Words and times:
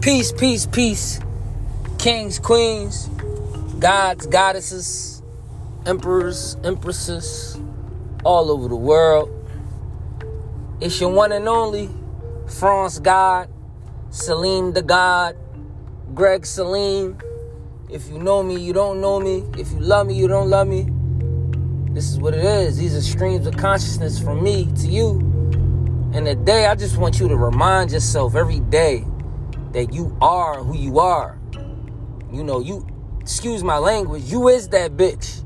Peace, 0.00 0.32
peace, 0.32 0.64
peace. 0.64 1.20
Kings, 1.98 2.38
queens, 2.38 3.08
gods, 3.80 4.24
goddesses, 4.24 5.22
emperors, 5.84 6.56
empresses, 6.64 7.60
all 8.24 8.50
over 8.50 8.66
the 8.66 8.76
world. 8.76 9.28
It's 10.80 10.98
your 10.98 11.10
one 11.10 11.32
and 11.32 11.46
only 11.46 11.90
France 12.46 12.98
God, 12.98 13.50
Salim 14.08 14.72
the 14.72 14.80
God, 14.80 15.36
Greg 16.14 16.46
Salim. 16.46 17.18
If 17.90 18.08
you 18.08 18.18
know 18.18 18.42
me, 18.42 18.58
you 18.58 18.72
don't 18.72 19.02
know 19.02 19.20
me. 19.20 19.44
If 19.58 19.70
you 19.70 19.80
love 19.80 20.06
me, 20.06 20.14
you 20.14 20.28
don't 20.28 20.48
love 20.48 20.66
me. 20.66 20.88
This 21.92 22.08
is 22.08 22.18
what 22.18 22.32
it 22.32 22.42
is. 22.42 22.78
These 22.78 22.96
are 22.96 23.02
streams 23.02 23.46
of 23.46 23.58
consciousness 23.58 24.18
from 24.18 24.42
me 24.42 24.64
to 24.76 24.88
you. 24.88 25.18
And 26.14 26.24
today, 26.24 26.64
I 26.64 26.74
just 26.74 26.96
want 26.96 27.20
you 27.20 27.28
to 27.28 27.36
remind 27.36 27.92
yourself 27.92 28.34
every 28.34 28.60
day 28.60 29.04
that 29.72 29.92
you 29.92 30.16
are 30.20 30.62
who 30.62 30.76
you 30.76 30.98
are. 30.98 31.38
You 32.32 32.44
know, 32.44 32.60
you, 32.60 32.86
excuse 33.20 33.64
my 33.64 33.78
language, 33.78 34.24
you 34.24 34.48
is 34.48 34.68
that 34.68 34.96
bitch. 34.96 35.44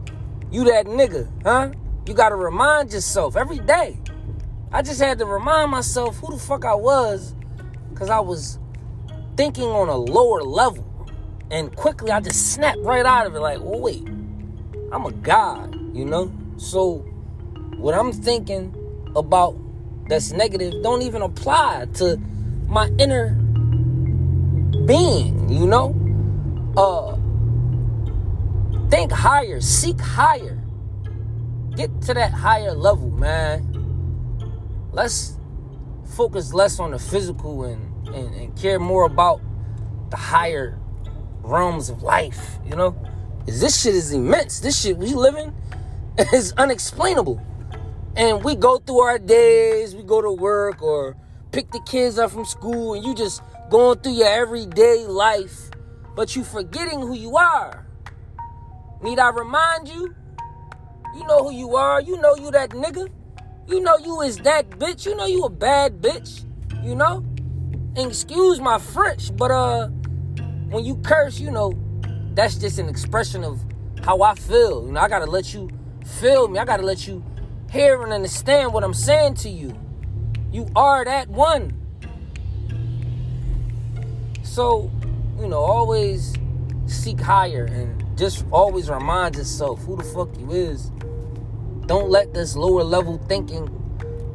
You 0.51 0.65
that 0.65 0.87
nigga, 0.87 1.29
huh? 1.43 1.73
You 2.07 2.15
gotta 2.15 2.37
remind 2.37 2.93
yourself 2.93 3.37
every 3.37 3.59
day. 3.59 3.99
I 4.73 4.83
just 4.83 5.01
had 5.01 5.19
to 5.19 5.27
remind 5.27 5.71
myself 5.71 6.17
who 6.19 6.33
the 6.33 6.39
fuck 6.39 6.65
I 6.65 6.75
was 6.75 7.35
because 7.91 8.11
I 8.11 8.21
was 8.21 8.59
thinking 9.37 9.65
on 9.65 9.89
a 9.89 9.97
lower 9.97 10.43
level. 10.43 10.91
And 11.51 11.75
quickly 11.77 12.11
I 12.11 12.21
just 12.21 12.53
snapped 12.53 12.81
right 12.81 13.07
out 13.07 13.27
of 13.27 13.35
it 13.35 13.41
like, 13.41 13.59
wait, 13.63 14.07
I'm 14.93 15.05
a 15.07 15.13
God, 15.13 15.75
you 15.95 16.05
know? 16.05 16.33
So 16.57 16.99
what 17.77 17.95
I'm 17.95 18.13
thinking 18.13 18.75
about 19.15 19.57
that's 20.09 20.33
negative 20.33 20.83
don't 20.83 21.03
even 21.03 21.23
apply 21.23 21.87
to 21.95 22.21
my 22.67 22.89
inner 22.99 23.39
being, 24.87 25.49
you 25.49 25.67
know? 25.67 25.95
Uh 26.77 27.17
think 28.95 29.11
higher, 29.11 29.61
seek 29.61 30.01
higher. 30.01 30.63
Get 31.75 31.91
to 32.03 32.15
that 32.15 32.31
higher 32.31 32.73
level, 32.73 33.11
man. 33.11 33.69
Let's 34.93 35.37
focus 36.17 36.55
less 36.55 36.79
on 36.79 36.93
the 36.93 37.01
physical 37.01 37.65
and, 37.65 38.07
and, 38.07 38.33
and 38.33 38.57
care 38.57 38.79
more 38.79 39.05
about 39.05 39.41
the 40.11 40.17
higher 40.17 40.79
realms 41.43 41.91
of 41.91 42.05
life, 42.05 42.59
you 42.65 42.77
know? 42.77 42.97
Is 43.49 43.61
this 43.61 43.83
shit 43.83 43.97
is 43.97 44.13
immense. 44.13 44.61
This 44.61 44.81
shit 44.81 44.97
we 44.97 45.13
living 45.13 45.53
is 46.33 46.53
unexplainable. 46.53 47.45
And 48.15 48.45
we 48.45 48.55
go 48.55 48.79
through 48.79 49.01
our 49.01 49.19
days, 49.19 49.97
we 49.97 50.05
go 50.05 50.23
to 50.23 50.31
work 50.31 50.81
or 50.83 51.17
pick 51.51 51.73
the 51.73 51.81
kids 51.81 52.17
up 52.17 52.31
from 52.31 52.45
school 52.45 52.95
and 52.95 53.05
you 53.05 53.13
just 53.13 53.43
going 53.71 53.99
through 53.99 54.13
your 54.13 54.29
everyday 54.29 55.07
life, 55.07 55.71
but 56.15 56.37
you 56.37 56.45
forgetting 56.45 57.01
who 57.01 57.15
you 57.15 57.37
are. 57.37 57.87
Need 59.03 59.19
I 59.19 59.31
remind 59.31 59.89
you? 59.89 60.15
You 61.15 61.27
know 61.27 61.45
who 61.45 61.53
you 61.53 61.77
are. 61.77 62.01
You 62.01 62.17
know 62.21 62.35
you 62.37 62.51
that 62.51 62.71
nigga. 62.71 63.09
You 63.67 63.81
know 63.81 63.97
you 63.99 64.21
is 64.23 64.39
that 64.39 64.71
bitch. 64.71 65.07
You 65.07 65.15
know 65.17 65.27
you 65.27 65.45
a 65.45 65.51
bad 65.51 66.01
bitch. 66.01 66.45
You 66.83 66.95
know? 66.95 67.25
And 67.97 68.09
excuse 68.09 68.61
my 68.61 68.79
French, 68.79 69.35
but 69.37 69.51
uh 69.51 69.89
when 70.71 70.85
you 70.85 70.97
curse, 70.97 71.39
you 71.39 71.53
know, 71.53 71.73
that's 72.35 72.57
just 72.57 72.79
an 72.81 72.89
expression 72.89 73.45
of 73.45 73.65
how 74.03 74.23
I 74.23 74.35
feel. 74.35 74.87
You 74.87 74.93
know, 74.93 75.01
I 75.01 75.09
gotta 75.09 75.31
let 75.31 75.55
you 75.55 75.71
feel 76.05 76.49
me. 76.49 76.59
I 76.59 76.65
gotta 76.65 76.83
let 76.83 77.07
you 77.07 77.25
hear 77.71 78.03
and 78.03 78.13
understand 78.13 78.73
what 78.73 78.83
I'm 78.83 78.95
saying 78.95 79.35
to 79.35 79.49
you. 79.49 79.79
You 80.51 80.67
are 80.75 81.05
that 81.05 81.29
one. 81.29 81.84
So, 84.55 84.89
you 85.41 85.49
know, 85.49 85.59
always 85.59 86.33
seek 86.87 87.19
higher 87.19 87.65
and 87.65 88.17
just 88.17 88.47
always 88.53 88.89
remind 88.89 89.35
yourself 89.35 89.83
who 89.83 89.97
the 89.97 90.05
fuck 90.05 90.29
you 90.39 90.53
is. 90.53 90.93
Don't 91.87 92.09
let 92.09 92.35
this 92.35 92.55
lower 92.55 92.85
level 92.85 93.19
thinking 93.27 93.69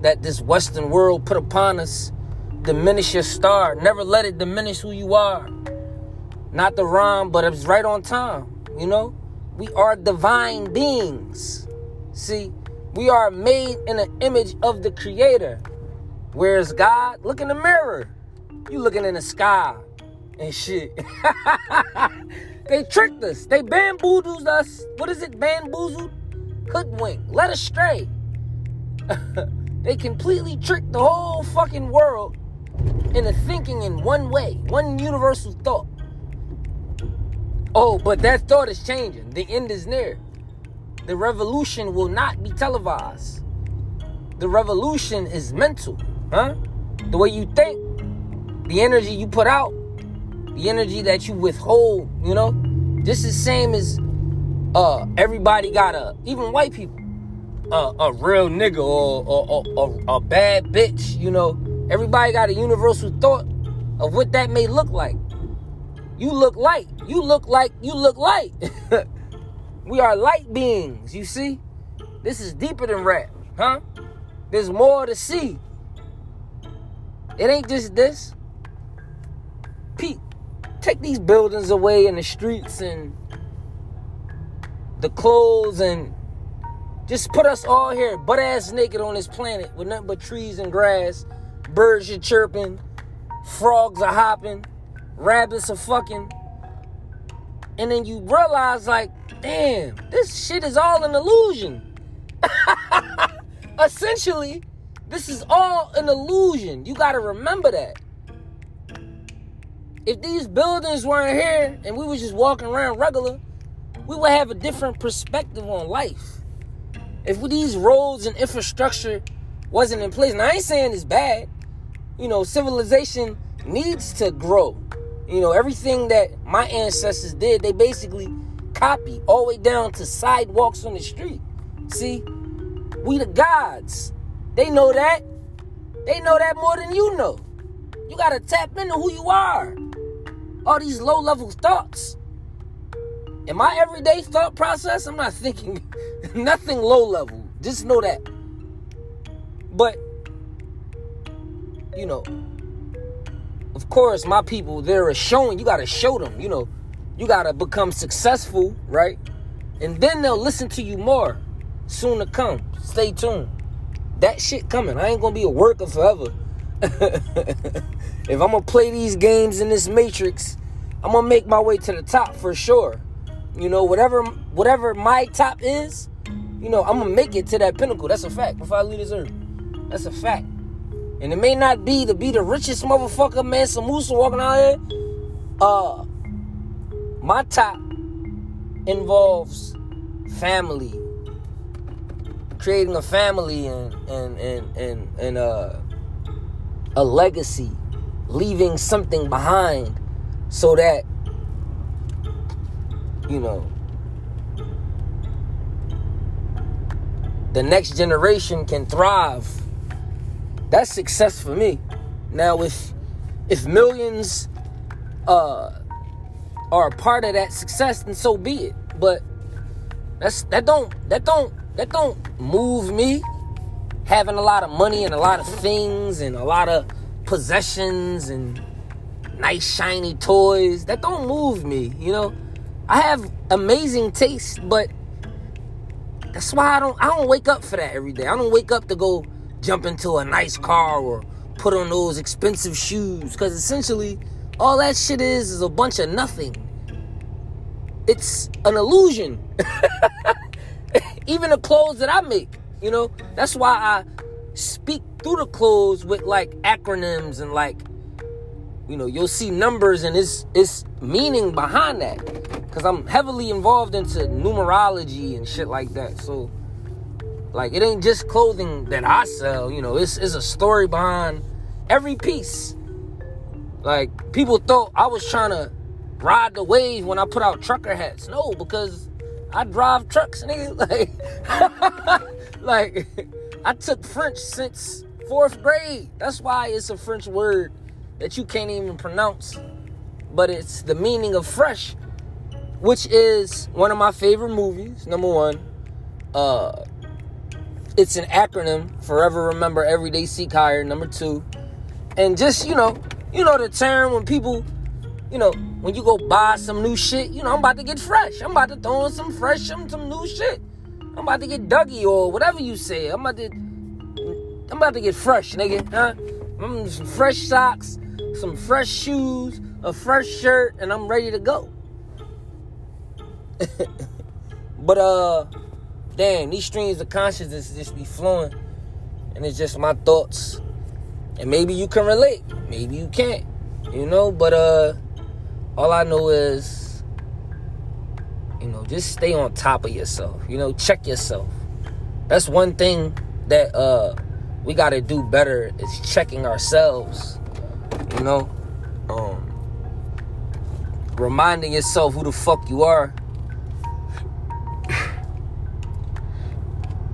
that 0.02 0.22
this 0.22 0.41
Western 0.41 0.90
world 0.90 1.25
put 1.25 1.38
upon 1.38 1.80
us 1.80 2.12
diminish 2.63 3.13
your 3.13 3.24
star. 3.24 3.75
Never 3.75 4.03
let 4.03 4.25
it 4.25 4.38
diminish 4.38 4.80
who 4.80 4.91
you 4.91 5.13
are. 5.13 5.47
Not 6.51 6.75
the 6.75 6.84
rhyme, 6.84 7.30
but 7.30 7.46
it's 7.46 7.66
right 7.66 7.86
on 7.86 8.01
time. 8.01 8.62
You 8.78 8.88
know, 8.88 9.16
we 9.56 9.69
are 9.69 9.96
divine 9.96 10.74
beings. 10.74 11.66
See, 12.12 12.51
we 12.94 13.07
are 13.07 13.31
made 13.31 13.78
in 13.88 13.96
the 13.96 14.12
image 14.19 14.56
of 14.63 14.84
the 14.84 14.91
Creator. 14.91 15.62
Where's 16.34 16.74
God? 16.74 17.24
Look 17.24 17.40
in 17.40 17.47
the 17.47 17.56
mirror. 17.56 18.09
You 18.69 18.80
looking 18.80 19.06
in 19.06 19.13
the 19.13 19.22
sky 19.22 19.78
and 20.39 20.53
shit. 20.53 20.95
they 22.67 22.83
tricked 22.83 23.23
us. 23.23 23.45
They 23.45 23.61
bamboozled 23.61 24.47
us. 24.47 24.85
What 24.97 25.09
is 25.09 25.22
it? 25.22 25.39
Bamboozled? 25.39 26.11
Hoodwinked. 26.72 27.31
Led 27.31 27.50
astray. 27.50 28.07
they 29.81 29.95
completely 29.95 30.57
tricked 30.57 30.91
the 30.91 31.00
whole 31.00 31.44
fucking 31.44 31.89
world 31.89 32.38
into 33.13 33.33
thinking 33.45 33.81
in 33.83 34.01
one 34.03 34.29
way, 34.29 34.53
one 34.67 35.00
universal 35.00 35.51
thought. 35.63 35.88
Oh, 37.75 37.97
but 37.97 38.19
that 38.19 38.47
thought 38.47 38.69
is 38.69 38.83
changing. 38.83 39.29
The 39.31 39.45
end 39.50 39.71
is 39.71 39.85
near. 39.85 40.17
The 41.06 41.16
revolution 41.16 41.94
will 41.94 42.07
not 42.07 42.44
be 42.44 42.51
televised. 42.51 43.44
The 44.39 44.47
revolution 44.47 45.27
is 45.27 45.53
mental, 45.53 46.00
huh? 46.31 46.56
The 47.09 47.17
way 47.17 47.29
you 47.29 47.51
think, 47.56 48.67
the 48.67 48.81
energy 48.81 49.11
you 49.11 49.27
put 49.27 49.47
out, 49.47 49.73
the 50.59 50.70
energy 50.70 51.02
that 51.03 51.28
you 51.28 51.34
withhold, 51.34 52.09
you 52.24 52.34
know? 52.34 52.53
This 53.03 53.24
is 53.24 53.42
same 53.42 53.74
as 53.74 53.97
uh 54.75 55.06
everybody 55.18 55.72
got 55.72 55.96
a 55.96 56.16
even 56.25 56.52
white 56.52 56.74
people 56.74 57.00
a 57.72 58.12
real 58.14 58.50
nigga 58.50 58.78
or, 58.78 59.24
or, 59.25 59.46
or, 59.48 59.64
or 59.78 60.02
a 60.08 60.19
bad 60.19 60.66
bitch, 60.66 61.19
you 61.19 61.30
know. 61.30 61.59
Everybody 61.92 62.34
got 62.34 62.50
a 62.50 62.53
universal 62.53 63.12
thought 63.19 63.46
of 64.00 64.14
what 64.14 64.31
that 64.31 64.50
may 64.50 64.68
look 64.68 64.90
like. 64.90 65.16
You 66.18 66.31
look 66.31 66.56
light. 66.56 66.88
You 67.08 67.22
look 67.22 67.48
like 67.48 67.72
you 67.81 67.94
look 67.94 68.18
light. 68.18 68.53
we 69.86 70.00
are 70.00 70.16
light 70.16 70.52
beings, 70.53 71.16
you 71.16 71.25
see? 71.25 71.59
This 72.24 72.40
is 72.40 72.53
deeper 72.53 72.88
than 72.88 73.03
rap, 73.03 73.30
huh? 73.58 73.80
There's 74.52 74.69
more 74.69 75.06
to 75.06 75.16
see. 75.16 75.59
It 77.38 77.50
ain't 77.50 77.69
just 77.69 77.96
this. 77.96 78.36
Pete, 79.98 80.19
take 80.81 81.01
these 81.01 81.19
buildings 81.19 81.69
away 81.69 82.07
and 82.07 82.17
the 82.17 82.23
streets 82.23 82.81
and 82.81 83.16
the 85.01 85.09
clothes 85.09 85.79
and 85.79 86.13
just 87.07 87.31
put 87.31 87.45
us 87.45 87.66
all 87.66 87.90
here, 87.90 88.17
butt 88.17 88.40
ass 88.40 88.72
naked 88.72 89.01
on 89.01 89.16
this 89.16 89.28
planet 89.28 89.75
with 89.75 89.88
nothing 89.88 90.07
but 90.07 90.19
trees 90.19 90.59
and 90.59 90.72
grass. 90.72 91.25
Birds 91.73 92.09
are 92.12 92.19
chirping, 92.19 92.79
frogs 93.57 94.01
are 94.01 94.13
hopping, 94.13 94.66
rabbits 95.18 95.69
are 95.69 95.75
fucking. 95.75 96.31
And 97.78 97.89
then 97.89 98.06
you 98.06 98.19
realize, 98.19 98.88
like, 98.88 99.12
damn, 99.41 99.95
this 100.12 100.45
shit 100.45 100.63
is 100.63 100.78
all 100.78 101.03
an 101.03 101.16
illusion. 101.16 101.81
Essentially, 103.84 104.62
this 105.07 105.29
is 105.29 105.44
all 105.50 105.91
an 105.95 106.09
illusion. 106.09 106.85
You 106.85 106.94
gotta 106.94 107.19
remember 107.19 107.72
that. 107.72 108.00
If 110.09 110.24
these 110.24 110.47
buildings 110.47 111.06
weren't 111.06 111.40
here 111.40 111.80
and 111.86 111.96
we 111.96 112.03
was 112.03 112.20
just 112.20 112.34
walking 112.34 112.68
around 112.68 112.97
regular, 112.97 113.40
we 114.08 114.16
would 114.16 114.31
have 114.31 114.50
a 114.50 114.56
different 114.56 115.00
perspective 115.00 115.64
on 115.70 115.88
life. 115.88 116.40
If 117.25 117.40
these 117.44 117.78
roads 117.78 118.25
and 118.25 118.36
infrastructure 118.36 119.22
wasn't 119.69 120.02
in 120.02 120.09
place, 120.09 120.31
and 120.31 120.42
I 120.42 120.53
ain't 120.53 120.64
saying 120.64 120.94
it's 120.94 121.03
bad, 121.03 121.48
you 122.18 122.28
know, 122.28 122.44
civilization 122.44 123.38
needs 123.68 124.12
to 124.13 124.31
grow. 124.31 124.75
You 125.28 125.42
know, 125.42 125.51
everything 125.51 126.07
that 126.07 126.44
my 126.44 126.66
ancestors 126.66 127.36
did, 127.36 127.62
they 127.62 127.72
basically 127.72 128.33
copy 128.74 129.22
all 129.28 129.45
the 129.45 129.50
way 129.50 129.57
down 129.62 129.92
to 129.92 130.07
sidewalks 130.07 130.86
on 130.86 130.95
the 130.95 131.01
street. 131.01 131.39
See, 131.89 132.24
we 133.04 133.19
the 133.19 133.28
gods. 133.28 134.12
They 134.56 134.72
know 134.72 134.92
that. 134.92 135.19
They 136.07 136.19
know 136.22 136.39
that 136.39 136.56
more 136.56 136.78
than 136.78 136.95
you 136.95 137.16
know. 137.16 137.38
You 138.10 138.18
gotta 138.18 138.39
tap 138.39 138.75
into 138.75 138.95
who 138.95 139.12
you 139.12 139.30
are. 139.30 139.75
All 140.65 140.79
these 140.79 141.01
low 141.01 141.19
level 141.19 141.50
thoughts. 141.51 142.17
In 143.47 143.56
my 143.56 143.75
everyday 143.81 144.21
thought 144.21 144.56
process, 144.56 145.07
I'm 145.07 145.15
not 145.15 145.33
thinking 145.33 145.81
nothing 146.35 146.77
low 146.77 147.07
level. 147.07 147.44
Just 147.61 147.85
know 147.85 148.01
that. 148.01 148.21
But, 149.71 149.97
you 151.97 152.06
know, 152.06 152.23
of 153.75 153.89
course, 153.89 154.25
my 154.25 154.41
people, 154.41 154.81
they're 154.81 155.09
a 155.09 155.15
showing, 155.15 155.57
you 155.57 155.65
got 155.65 155.77
to 155.77 155.85
show 155.85 156.19
them, 156.19 156.39
you 156.39 156.50
know, 156.50 156.67
you 157.17 157.27
got 157.27 157.44
to 157.44 157.53
become 157.53 157.91
successful, 157.91 158.75
right? 158.88 159.17
And 159.81 160.00
then 160.00 160.21
they'll 160.21 160.41
listen 160.41 160.69
to 160.69 160.81
you 160.81 160.97
more 160.97 161.38
soon 161.88 162.19
to 162.19 162.25
come. 162.25 162.61
Stay 162.81 163.11
tuned. 163.11 163.50
That 164.19 164.41
shit 164.41 164.69
coming. 164.69 164.97
I 164.97 165.07
ain't 165.07 165.21
to 165.21 165.31
be 165.31 165.44
a 165.44 165.50
worker 165.50 165.88
forever. 165.88 166.33
if 166.81 167.84
I'm 168.30 168.52
gonna 168.52 168.62
play 168.62 168.90
these 168.92 169.16
games 169.16 169.60
in 169.60 169.70
this 169.70 169.88
matrix, 169.88 170.58
I'm 171.04 171.12
gonna 171.12 171.28
make 171.28 171.46
my 171.46 171.60
way 171.60 171.78
to 171.78 171.92
the 171.92 172.02
top 172.02 172.36
for 172.36 172.56
sure. 172.56 173.02
You 173.58 173.68
know, 173.68 173.84
whatever 173.84 174.24
whatever 174.24 174.94
my 174.94 175.26
top 175.26 175.60
is, 175.62 176.08
you 176.62 176.70
know, 176.70 176.84
I'm 176.84 177.00
gonna 177.00 177.10
make 177.10 177.36
it 177.36 177.48
to 177.48 177.58
that 177.60 177.78
pinnacle. 177.78 178.08
That's 178.08 178.24
a 178.24 178.30
fact. 178.30 178.58
Before 178.60 178.78
I 178.78 178.84
leave 178.84 179.00
this 179.00 179.12
earth, 179.12 179.31
that's 179.90 180.06
a 180.06 180.12
fact. 180.12 180.46
And 181.22 181.34
it 181.34 181.36
may 181.36 181.54
not 181.56 181.84
be 181.84 182.06
to 182.06 182.14
be 182.14 182.31
the 182.31 182.42
richest 182.42 182.84
motherfucker, 182.84 183.46
man, 183.46 183.68
some 183.68 183.86
moose 183.86 184.10
walking 184.10 184.40
out 184.40 184.56
here. 184.56 184.80
Uh, 185.60 186.06
my 187.22 187.44
top 187.44 187.76
involves 188.86 189.76
family, 190.40 190.94
creating 192.58 192.96
a 192.96 193.02
family 193.02 193.68
and 193.68 193.94
and 194.10 194.40
and 194.40 194.78
and, 194.78 195.20
and 195.20 195.38
uh, 195.38 195.74
a 196.95 197.03
legacy, 197.03 197.71
leaving 198.27 198.77
something 198.77 199.30
behind, 199.30 200.00
so 200.50 200.75
that 200.75 201.03
you 203.30 203.39
know 203.39 203.69
the 207.53 207.63
next 207.63 207.97
generation 207.97 208.65
can 208.65 208.86
thrive. 208.86 209.47
That's 210.69 210.91
success 210.91 211.41
for 211.41 211.56
me. 211.56 211.80
Now, 212.31 212.62
if 212.62 212.94
if 213.50 213.65
millions 213.65 214.47
uh, 215.27 215.71
are 216.71 216.88
a 216.88 216.92
part 216.92 217.25
of 217.25 217.33
that 217.33 217.51
success, 217.51 218.03
then 218.03 218.13
so 218.13 218.38
be 218.38 218.65
it. 218.65 218.75
But 219.00 219.21
that's 220.19 220.44
that 220.44 220.65
don't 220.65 220.94
that 221.09 221.25
don't 221.25 221.53
that 221.75 221.89
don't 221.89 222.18
move 222.39 222.94
me. 222.94 223.24
Having 224.09 224.38
a 224.38 224.41
lot 224.41 224.63
of 224.63 224.71
money 224.71 225.03
and 225.03 225.13
a 225.13 225.19
lot 225.19 225.39
of 225.39 225.47
things 225.47 226.19
and 226.19 226.35
a 226.35 226.44
lot 226.44 226.67
of 226.67 226.88
possessions 227.25 228.29
and 228.29 228.59
nice 229.38 229.75
shiny 229.75 230.15
toys 230.15 230.85
that 230.85 231.00
don't 231.03 231.27
move 231.27 231.63
me. 231.63 231.94
You 232.00 232.11
know, 232.11 232.33
I 232.88 233.01
have 233.01 233.31
amazing 233.51 234.11
taste, 234.11 234.67
but 234.67 234.89
that's 236.33 236.51
why 236.53 236.77
I 236.77 236.79
don't 236.79 236.97
I 237.00 237.06
don't 237.06 237.27
wake 237.27 237.47
up 237.47 237.63
for 237.63 237.77
that 237.77 237.94
every 237.94 238.11
day. 238.11 238.25
I 238.25 238.35
don't 238.35 238.51
wake 238.51 238.71
up 238.71 238.88
to 238.88 238.95
go 238.95 239.23
jump 239.61 239.85
into 239.85 240.17
a 240.17 240.25
nice 240.25 240.57
car 240.57 241.00
or 241.00 241.21
put 241.59 241.75
on 241.75 241.89
those 241.89 242.17
expensive 242.17 242.75
shoes 242.75 243.35
cuz 243.35 243.53
essentially 243.53 244.17
all 244.59 244.79
that 244.79 244.97
shit 244.97 245.21
is 245.21 245.51
is 245.51 245.61
a 245.61 245.69
bunch 245.69 246.00
of 246.00 246.09
nothing. 246.09 246.56
It's 248.07 248.50
an 248.65 248.75
illusion. 248.75 249.38
Even 251.27 251.51
the 251.51 251.59
clothes 251.59 252.00
that 252.00 252.11
I 252.11 252.21
make, 252.21 252.58
you 252.81 252.92
know, 252.92 253.12
that's 253.36 253.56
why 253.56 253.72
I 253.72 254.04
speak 254.54 255.02
through 255.24 255.38
the 255.38 255.48
clothes 255.48 256.06
with 256.06 256.22
like 256.24 256.52
acronyms 256.62 257.42
and 257.42 257.54
like 257.54 257.78
you 258.90 258.98
know, 258.98 259.06
you'll 259.06 259.28
see 259.28 259.52
numbers 259.52 260.04
and 260.04 260.18
it's 260.18 260.46
it's 260.56 260.84
meaning 261.00 261.52
behind 261.52 262.02
that 262.02 262.18
because 262.64 262.86
I'm 262.86 263.06
heavily 263.06 263.52
involved 263.52 263.94
into 263.94 264.20
numerology 264.20 265.38
and 265.38 265.48
shit 265.48 265.68
like 265.68 265.90
that. 265.94 266.20
So, 266.20 266.50
like, 267.54 267.74
it 267.74 267.84
ain't 267.84 268.04
just 268.04 268.28
clothing 268.28 268.86
that 268.86 269.04
I 269.04 269.26
sell. 269.26 269.72
You 269.72 269.81
know, 269.81 269.98
it's 269.98 270.18
it's 270.18 270.34
a 270.34 270.42
story 270.42 270.88
behind 270.88 271.44
every 271.90 272.16
piece. 272.16 272.76
Like, 273.81 274.34
people 274.34 274.58
thought 274.58 274.92
I 274.96 275.08
was 275.08 275.30
trying 275.30 275.52
to 275.52 275.72
ride 276.18 276.56
the 276.56 276.64
wave 276.64 277.06
when 277.06 277.20
I 277.20 277.26
put 277.26 277.44
out 277.44 277.62
trucker 277.62 277.96
hats. 277.96 278.28
No, 278.28 278.54
because 278.54 279.10
I 279.54 279.64
drive 279.64 280.10
trucks, 280.10 280.44
nigga. 280.44 280.76
Like, 280.90 282.22
like 282.61 283.07
I 283.65 283.73
took 283.73 284.06
French 284.06 284.38
since 284.38 285.06
fourth 285.27 285.61
grade. 285.61 286.09
That's 286.17 286.41
why 286.41 286.67
it's 286.69 286.89
a 286.89 286.97
French 286.97 287.27
word 287.27 287.71
that 288.19 288.38
you 288.38 288.45
can't 288.45 288.69
even 288.71 288.97
pronounce, 288.97 289.57
but 290.33 290.50
it's 290.50 290.81
the 290.81 290.95
meaning 290.95 291.35
of 291.35 291.47
fresh, 291.47 291.95
which 292.79 293.07
is 293.07 293.69
one 293.73 293.91
of 293.91 293.97
my 293.97 294.11
favorite 294.11 294.53
movies. 294.53 295.07
Number 295.07 295.27
one, 295.27 295.59
uh, 296.33 296.83
it's 297.97 298.15
an 298.15 298.25
acronym. 298.25 299.03
Forever 299.03 299.47
remember, 299.47 299.83
everyday 299.83 300.25
seek 300.25 300.51
higher. 300.53 300.83
Number 300.83 301.07
two, 301.07 301.44
and 302.17 302.38
just 302.38 302.67
you 302.67 302.75
know, 302.75 302.97
you 303.33 303.44
know 303.44 303.57
the 303.57 303.69
term 303.69 304.13
when 304.13 304.25
people, 304.25 304.65
you 305.31 305.38
know, 305.38 305.51
when 305.81 305.95
you 305.95 306.03
go 306.03 306.17
buy 306.17 306.56
some 306.57 306.81
new 306.81 306.95
shit, 306.95 307.31
you 307.31 307.44
know, 307.44 307.53
I'm 307.53 307.59
about 307.59 307.77
to 307.77 307.83
get 307.83 308.00
fresh. 308.00 308.41
I'm 308.41 308.51
about 308.51 308.69
to 308.69 308.75
throw 308.75 309.06
in 309.06 309.11
some 309.11 309.31
fresh, 309.31 309.61
some, 309.61 309.88
some 309.89 310.09
new 310.09 310.27
shit. 310.27 310.61
I'm 311.19 311.27
about 311.27 311.42
to 311.42 311.48
get 311.48 311.68
Dougie 311.68 312.06
or 312.06 312.31
whatever 312.31 312.62
you 312.62 312.77
say. 312.77 313.10
I'm 313.10 313.19
about 313.19 313.36
to, 313.36 313.51
I'm 314.71 314.77
about 314.77 314.94
to 314.94 315.01
get 315.01 315.13
fresh, 315.13 315.54
nigga. 315.54 315.86
Huh? 315.92 316.13
Mm, 316.60 316.88
some 316.88 317.06
fresh 317.06 317.36
socks, 317.39 318.00
some 318.39 318.56
fresh 318.56 318.88
shoes, 318.88 319.60
a 319.83 319.92
fresh 319.92 320.25
shirt, 320.25 320.77
and 320.80 320.94
I'm 320.94 321.10
ready 321.10 321.30
to 321.31 321.39
go. 321.39 321.69
but 324.80 324.98
uh 324.98 325.44
damn, 326.16 326.51
these 326.51 326.63
streams 326.63 327.01
of 327.01 327.10
consciousness 327.10 327.75
just 327.75 327.98
be 327.98 328.06
flowing. 328.06 328.56
And 329.36 329.45
it's 329.45 329.57
just 329.57 329.77
my 329.77 329.95
thoughts. 329.95 330.62
And 331.38 331.50
maybe 331.50 331.74
you 331.74 331.89
can 331.89 332.06
relate. 332.06 332.44
Maybe 332.69 332.95
you 332.95 333.10
can't. 333.10 333.45
You 333.92 334.06
know, 334.06 334.31
but 334.31 334.54
uh 334.54 334.94
all 335.75 335.92
I 335.92 336.06
know 336.06 336.30
is 336.30 336.88
you 338.61 338.67
know, 338.67 338.83
just 338.85 339.11
stay 339.11 339.33
on 339.33 339.53
top 339.53 339.85
of 339.85 339.91
yourself. 339.91 340.41
You 340.50 340.57
know, 340.57 340.73
check 340.73 341.07
yourself. 341.07 341.50
That's 342.27 342.47
one 342.50 342.75
thing 342.75 343.17
that 343.47 343.73
uh 343.75 344.15
we 344.63 344.73
got 344.73 344.89
to 344.89 345.01
do 345.01 345.23
better 345.23 345.71
is 345.79 346.13
checking 346.13 346.45
ourselves 346.45 347.39
you 348.17 348.23
know, 348.23 348.50
um, 349.09 349.45
reminding 351.17 351.73
yourself 351.73 352.13
who 352.13 352.23
the 352.23 352.31
fuck 352.31 352.69
you 352.69 352.83
are 352.83 353.13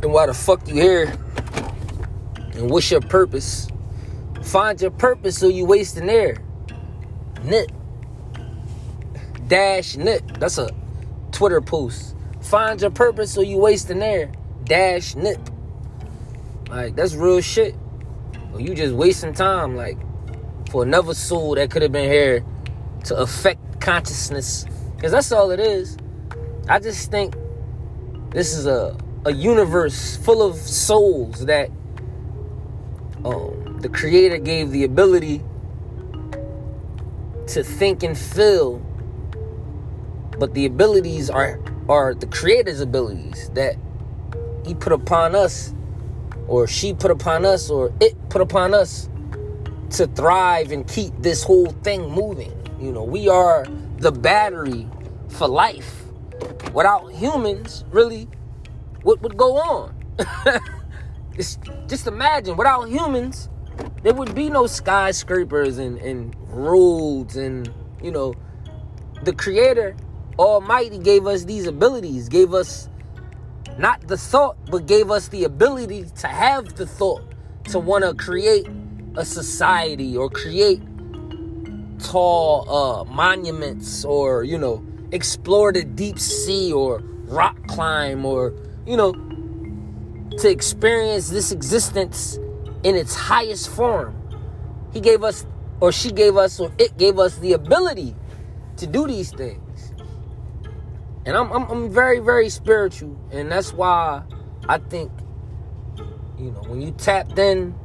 and 0.01 0.11
why 0.11 0.25
the 0.25 0.33
fuck 0.33 0.67
you 0.67 0.75
here 0.75 1.13
and 2.53 2.69
what's 2.69 2.89
your 2.89 3.01
purpose. 3.01 3.67
Find 4.43 4.79
your 4.79 4.91
purpose 4.91 5.37
so 5.37 5.47
you 5.47 5.65
wasting 5.65 6.09
air. 6.09 6.37
Nip. 7.43 7.71
Dash 9.47 9.95
nip. 9.95 10.23
That's 10.39 10.57
a 10.57 10.69
Twitter 11.35 11.59
post. 11.59 12.15
Find 12.41 12.79
your 12.79 12.91
purpose 12.91 13.33
so 13.33 13.41
you 13.41 13.57
wasting 13.57 14.01
air. 14.01 14.31
Dash 14.63 15.15
nip. 15.15 15.39
Like 16.69 16.95
that's 16.95 17.13
real 17.13 17.41
shit. 17.41 17.75
Or 18.53 18.61
you 18.61 18.73
just 18.73 18.95
wasting 18.95 19.33
time. 19.33 19.75
Like 19.75 19.97
for 20.71 20.83
another 20.83 21.13
soul 21.13 21.55
that 21.55 21.69
could 21.69 21.81
have 21.81 21.91
been 21.91 22.09
here 22.09 22.45
to 23.05 23.17
affect 23.17 23.81
consciousness. 23.81 24.65
Because 24.95 25.11
that's 25.11 25.31
all 25.31 25.51
it 25.51 25.59
is. 25.59 25.97
I 26.69 26.79
just 26.79 27.11
think 27.11 27.35
this 28.29 28.53
is 28.53 28.65
a, 28.65 28.97
a 29.25 29.31
universe 29.33 30.17
full 30.17 30.41
of 30.41 30.55
souls 30.55 31.45
that 31.45 31.69
um, 33.25 33.79
the 33.81 33.89
Creator 33.89 34.37
gave 34.37 34.71
the 34.71 34.83
ability 34.83 35.43
to 37.47 37.63
think 37.63 38.03
and 38.03 38.17
feel. 38.17 38.84
But 40.39 40.53
the 40.53 40.65
abilities 40.65 41.29
are 41.29 41.59
are 41.87 42.13
the 42.13 42.25
Creator's 42.27 42.81
abilities 42.81 43.49
that 43.53 43.75
He 44.65 44.73
put 44.73 44.91
upon 44.93 45.35
us, 45.35 45.73
or 46.47 46.67
she 46.67 46.93
put 46.93 47.11
upon 47.11 47.45
us, 47.45 47.69
or 47.69 47.93
it 47.99 48.29
put 48.29 48.41
upon 48.41 48.73
us 48.73 49.09
to 49.91 50.07
thrive 50.07 50.71
and 50.71 50.87
keep 50.87 51.13
this 51.19 51.43
whole 51.43 51.71
thing 51.83 52.09
moving. 52.09 52.51
You 52.79 52.91
know, 52.91 53.03
we 53.03 53.29
are 53.29 53.65
the 53.97 54.11
battery 54.11 54.87
for 55.29 55.47
life. 55.47 56.03
Without 56.73 57.11
humans, 57.13 57.85
really, 57.91 58.27
what 59.03 59.21
would 59.21 59.37
go 59.37 59.55
on? 59.57 59.95
just, 61.35 61.59
just 61.87 62.07
imagine, 62.07 62.57
without 62.57 62.89
humans, 62.89 63.49
there 64.03 64.13
would 64.13 64.35
be 64.35 64.49
no 64.49 64.67
skyscrapers 64.67 65.77
and, 65.77 65.97
and 65.99 66.35
roads 66.49 67.37
and, 67.37 67.71
you 68.01 68.11
know, 68.11 68.33
the 69.23 69.33
Creator 69.33 69.95
Almighty 70.37 70.97
gave 70.97 71.27
us 71.27 71.45
these 71.45 71.65
abilities, 71.65 72.27
gave 72.27 72.53
us 72.53 72.89
not 73.77 74.05
the 74.07 74.17
thought, 74.17 74.57
but 74.69 74.85
gave 74.85 75.09
us 75.09 75.29
the 75.29 75.45
ability 75.45 76.05
to 76.17 76.27
have 76.27 76.75
the 76.75 76.85
thought 76.85 77.23
to 77.69 77.79
want 77.79 78.03
to 78.03 78.13
create 78.13 78.67
a 79.15 79.23
society 79.25 80.15
or 80.15 80.29
create 80.29 80.81
tall 81.99 82.69
uh, 82.69 83.03
monuments 83.05 84.03
or 84.03 84.43
you 84.43 84.57
know 84.57 84.85
explore 85.13 85.71
the 85.71 85.83
deep 85.83 86.19
sea 86.19 86.71
or 86.71 86.99
rock 87.27 87.55
climb 87.67 88.25
or 88.25 88.53
you 88.85 88.97
know 88.97 89.13
to 90.37 90.49
experience 90.49 91.29
this 91.29 91.53
existence 91.53 92.37
in 92.83 92.95
its 92.95 93.15
highest 93.15 93.69
form. 93.69 94.13
He 94.91 94.99
gave 94.99 95.23
us 95.23 95.45
or 95.79 95.93
she 95.93 96.11
gave 96.11 96.35
us 96.35 96.59
or 96.59 96.71
it 96.77 96.97
gave 96.97 97.19
us 97.19 97.37
the 97.37 97.53
ability 97.53 98.15
to 98.77 98.85
do 98.85 99.07
these 99.07 99.31
things 99.31 99.64
and 101.25 101.35
i'm, 101.35 101.51
I'm, 101.51 101.63
I'm 101.69 101.89
very 101.89 102.19
very 102.19 102.49
spiritual 102.49 103.19
and 103.31 103.51
that's 103.51 103.73
why 103.73 104.23
i 104.69 104.77
think 104.77 105.11
you 106.37 106.51
know 106.51 106.61
when 106.67 106.81
you 106.81 106.91
tapped 106.91 107.37
in 107.39 107.75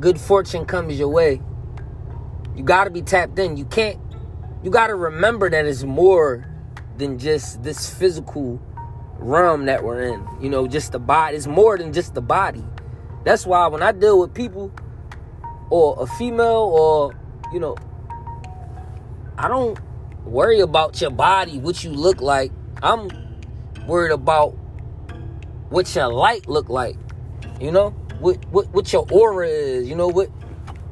good 0.00 0.20
fortune 0.20 0.64
comes 0.64 0.98
your 0.98 1.08
way, 1.08 1.40
you 2.54 2.64
got 2.64 2.84
to 2.84 2.90
be 2.90 3.02
tapped 3.02 3.38
in. 3.38 3.56
You 3.56 3.64
can't, 3.64 3.98
you 4.62 4.70
got 4.70 4.88
to 4.88 4.94
remember 4.94 5.48
that 5.50 5.64
it's 5.64 5.84
more 5.84 6.46
than 6.98 7.18
just 7.18 7.62
this 7.62 7.92
physical 7.92 8.60
realm 9.18 9.66
that 9.66 9.82
we're 9.82 10.02
in. 10.02 10.26
You 10.40 10.50
know, 10.50 10.66
just 10.66 10.92
the 10.92 10.98
body. 10.98 11.36
It's 11.36 11.46
more 11.46 11.78
than 11.78 11.92
just 11.92 12.14
the 12.14 12.20
body. 12.20 12.64
That's 13.24 13.46
why 13.46 13.66
when 13.68 13.82
I 13.82 13.92
deal 13.92 14.18
with 14.18 14.34
people 14.34 14.72
or 15.70 15.96
a 15.98 16.06
female 16.06 16.70
or, 16.74 17.14
you 17.52 17.60
know, 17.60 17.76
I 19.38 19.48
don't 19.48 19.78
worry 20.24 20.60
about 20.60 21.00
your 21.00 21.10
body, 21.10 21.58
what 21.58 21.82
you 21.84 21.90
look 21.90 22.20
like. 22.20 22.52
I'm 22.82 23.08
worried 23.86 24.12
about 24.12 24.50
what 25.68 25.92
your 25.94 26.12
light 26.12 26.48
look 26.48 26.68
like. 26.68 26.96
You 27.60 27.72
know, 27.72 27.90
what 28.20 28.44
what 28.50 28.72
what 28.72 28.92
your 28.92 29.06
aura 29.10 29.48
is. 29.48 29.88
You 29.88 29.94
know 29.96 30.08
what 30.08 30.28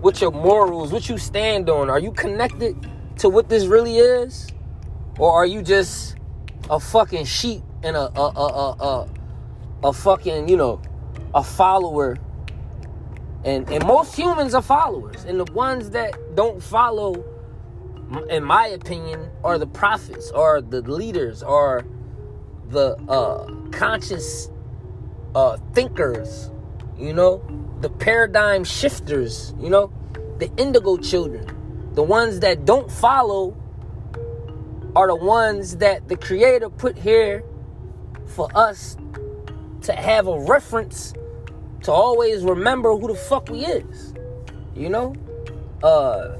what 0.00 0.20
your 0.20 0.30
morals, 0.30 0.92
what 0.92 1.08
you 1.08 1.18
stand 1.18 1.68
on. 1.68 1.90
Are 1.90 1.98
you 1.98 2.12
connected 2.12 2.76
to 3.18 3.28
what 3.28 3.48
this 3.48 3.66
really 3.66 3.98
is, 3.98 4.48
or 5.18 5.32
are 5.32 5.46
you 5.46 5.62
just 5.62 6.16
a 6.68 6.80
fucking 6.80 7.24
sheep 7.24 7.62
and 7.82 7.96
a 7.96 8.10
a 8.18 8.28
a 8.28 8.46
a, 8.46 8.70
a, 8.80 9.08
a 9.84 9.92
fucking 9.92 10.48
you 10.48 10.56
know 10.56 10.80
a 11.34 11.42
follower? 11.42 12.16
And 13.44 13.70
and 13.70 13.84
most 13.86 14.14
humans 14.14 14.54
are 14.54 14.62
followers, 14.62 15.24
and 15.24 15.40
the 15.40 15.50
ones 15.52 15.90
that 15.90 16.14
don't 16.34 16.62
follow 16.62 17.24
in 18.28 18.44
my 18.44 18.66
opinion, 18.66 19.30
are 19.44 19.58
the 19.58 19.66
prophets, 19.66 20.30
or 20.30 20.60
the 20.60 20.82
leaders, 20.82 21.42
or 21.42 21.84
the 22.68 22.96
uh, 23.08 23.46
conscious 23.70 24.50
uh, 25.34 25.56
thinkers, 25.74 26.50
you 26.98 27.12
know, 27.12 27.42
the 27.80 27.90
paradigm 27.90 28.64
shifters, 28.64 29.54
you 29.58 29.70
know, 29.70 29.92
the 30.38 30.50
indigo 30.56 30.96
children, 30.96 31.46
the 31.94 32.02
ones 32.02 32.40
that 32.40 32.64
don't 32.64 32.90
follow 32.90 33.56
are 34.96 35.06
the 35.06 35.16
ones 35.16 35.76
that 35.76 36.08
the 36.08 36.16
creator 36.16 36.68
put 36.68 36.96
here 36.96 37.44
for 38.26 38.48
us 38.54 38.96
to 39.82 39.92
have 39.92 40.26
a 40.26 40.38
reference 40.40 41.14
to 41.82 41.92
always 41.92 42.42
remember 42.42 42.94
who 42.96 43.08
the 43.08 43.14
fuck 43.14 43.48
we 43.48 43.64
is. 43.64 44.14
You 44.74 44.88
know? 44.88 45.14
Uh 45.82 46.36